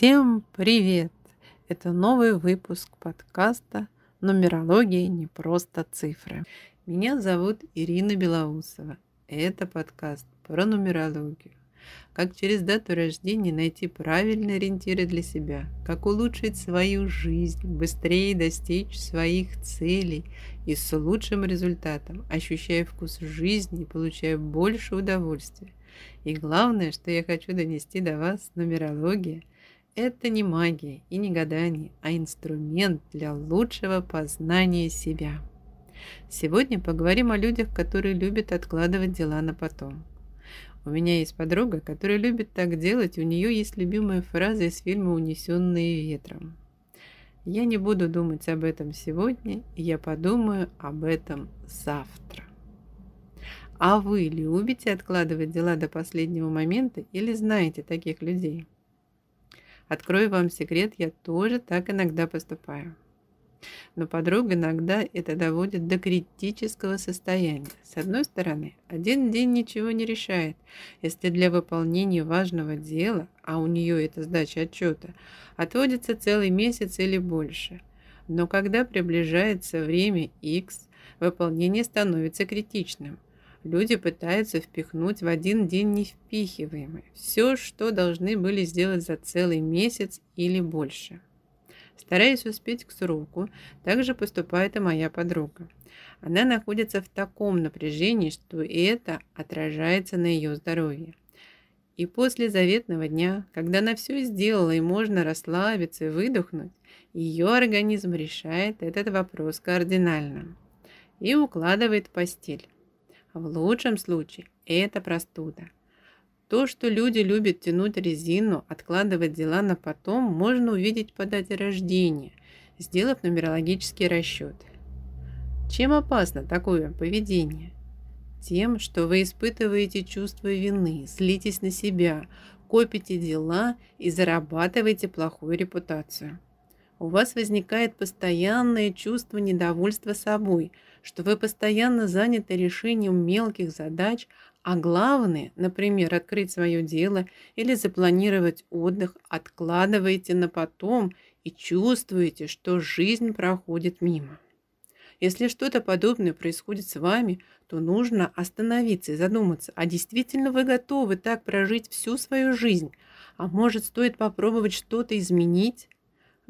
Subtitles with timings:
[0.00, 1.12] Всем привет!
[1.68, 3.86] Это новый выпуск подкаста
[4.22, 6.44] «Нумерология не просто цифры».
[6.86, 8.96] Меня зовут Ирина Белоусова.
[9.28, 11.52] Это подкаст про нумерологию.
[12.14, 18.98] Как через дату рождения найти правильные ориентиры для себя, как улучшить свою жизнь, быстрее достичь
[18.98, 20.24] своих целей
[20.64, 25.74] и с лучшим результатом, ощущая вкус жизни получая больше удовольствия.
[26.24, 29.42] И главное, что я хочу донести до вас, нумерология–
[29.94, 35.40] это не магия и не гадание, а инструмент для лучшего познания себя.
[36.28, 40.02] Сегодня поговорим о людях, которые любят откладывать дела на потом.
[40.84, 45.12] У меня есть подруга, которая любит так делать, у нее есть любимая фраза из фильма
[45.12, 46.56] «Унесенные ветром».
[47.44, 52.44] Я не буду думать об этом сегодня, я подумаю об этом завтра.
[53.78, 58.66] А вы любите откладывать дела до последнего момента или знаете таких людей?
[59.90, 62.94] Открою вам секрет, я тоже так иногда поступаю.
[63.96, 67.66] Но подруга иногда это доводит до критического состояния.
[67.82, 70.56] С одной стороны, один день ничего не решает,
[71.02, 75.12] если для выполнения важного дела, а у нее это сдача отчета,
[75.56, 77.80] отводится целый месяц или больше.
[78.28, 80.88] Но когда приближается время X,
[81.18, 83.18] выполнение становится критичным–
[83.62, 87.04] Люди пытаются впихнуть в один день невпихиваемое.
[87.14, 91.20] Все, что должны были сделать за целый месяц или больше.
[91.98, 93.50] Стараясь успеть к сроку,
[93.84, 95.68] также поступает и моя подруга.
[96.22, 101.14] Она находится в таком напряжении, что это отражается на ее здоровье.
[101.98, 106.72] И после заветного дня, когда она все сделала и можно расслабиться и выдохнуть,
[107.12, 110.56] ее организм решает этот вопрос кардинально
[111.20, 112.66] и укладывает постель.
[113.32, 115.70] В лучшем случае это простуда.
[116.48, 122.32] То, что люди любят тянуть резину, откладывать дела на потом, можно увидеть по дате рождения,
[122.76, 124.56] сделав нумерологический расчет.
[125.70, 127.70] Чем опасно такое поведение?
[128.42, 132.26] Тем, что вы испытываете чувство вины, злитесь на себя,
[132.66, 136.40] копите дела и зарабатываете плохую репутацию.
[137.00, 140.70] У вас возникает постоянное чувство недовольства собой–
[141.02, 144.28] что вы постоянно заняты решением мелких задач,
[144.62, 151.12] а главное, например, открыть свое дело или запланировать отдых, откладываете на потом
[151.44, 154.38] и чувствуете, что жизнь проходит мимо.
[155.18, 161.16] Если что-то подобное происходит с вами, то нужно остановиться и задуматься, а действительно вы готовы
[161.16, 162.92] так прожить всю свою жизнь,
[163.36, 165.88] а может стоит попробовать что-то изменить?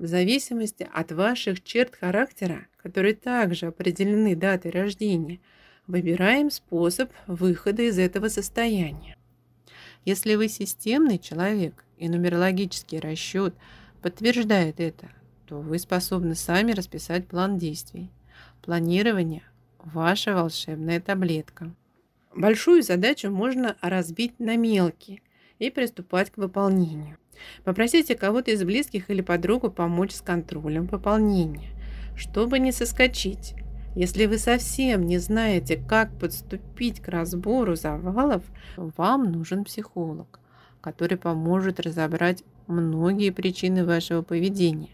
[0.00, 5.40] В зависимости от ваших черт характера, которые также определены датой рождения,
[5.86, 9.18] выбираем способ выхода из этого состояния.
[10.06, 13.54] Если вы системный человек и нумерологический расчет
[14.00, 15.10] подтверждает это,
[15.46, 18.10] то вы способны сами расписать план действий.
[18.62, 19.42] Планирование–
[19.84, 21.74] ваша волшебная таблетка.
[22.34, 25.20] Большую задачу можно разбить на мелкие
[25.58, 27.19] и приступать к выполнению.
[27.64, 31.70] Попросите кого-то из близких или подругу помочь с контролем пополнения,
[32.16, 33.54] чтобы не соскочить.
[33.96, 38.44] Если вы совсем не знаете, как подступить к разбору завалов,
[38.76, 40.38] вам нужен психолог,
[40.80, 44.90] который поможет разобрать многие причины вашего поведения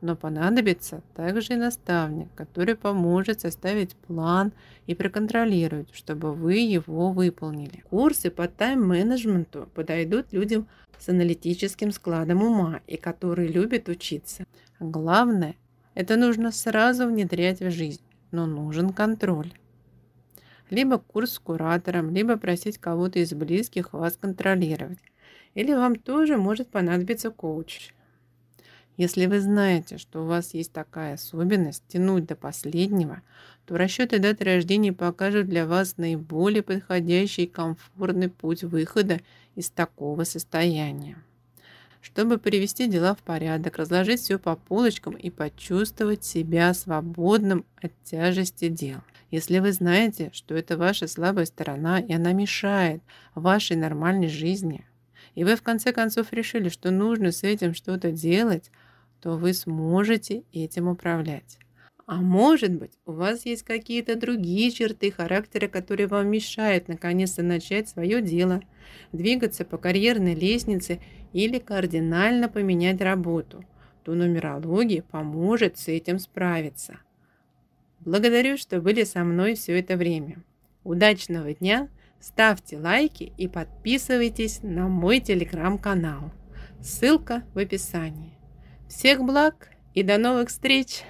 [0.00, 4.52] но понадобится также и наставник, который поможет составить план
[4.86, 7.82] и проконтролировать, чтобы вы его выполнили.
[7.90, 10.66] Курсы по тайм-менеджменту подойдут людям
[10.98, 14.44] с аналитическим складом ума и которые любят учиться.
[14.80, 15.56] Главное,
[15.94, 19.52] это нужно сразу внедрять в жизнь, но нужен контроль.
[20.70, 24.98] Либо курс с куратором, либо просить кого-то из близких вас контролировать.
[25.54, 27.94] Или вам тоже может понадобиться коуч.
[28.98, 33.22] Если вы знаете, что у вас есть такая особенность тянуть до последнего,
[33.64, 39.20] то расчеты даты рождения покажут для вас наиболее подходящий и комфортный путь выхода
[39.54, 41.16] из такого состояния.
[42.00, 48.66] Чтобы привести дела в порядок, разложить все по полочкам и почувствовать себя свободным от тяжести
[48.66, 48.98] дел.
[49.30, 53.00] Если вы знаете, что это ваша слабая сторона, и она мешает
[53.36, 54.84] вашей нормальной жизни,
[55.36, 58.72] и вы в конце концов решили, что нужно с этим что-то делать,
[59.20, 61.58] то вы сможете этим управлять.
[62.08, 67.86] А может быть, у вас есть какие-то другие черты характера, которые вам мешают наконец-то начать
[67.86, 68.62] свое дело,
[69.12, 71.00] двигаться по карьерной лестнице
[71.34, 73.62] или кардинально поменять работу,
[74.04, 76.98] то нумерология поможет с этим справиться.
[78.00, 80.42] Благодарю, что были со мной все это время.
[80.84, 86.32] Удачного дня, ставьте лайки и подписывайтесь на мой телеграм-канал.
[86.80, 88.37] Ссылка в описании.
[88.88, 91.04] Всех благ и до новых встреч!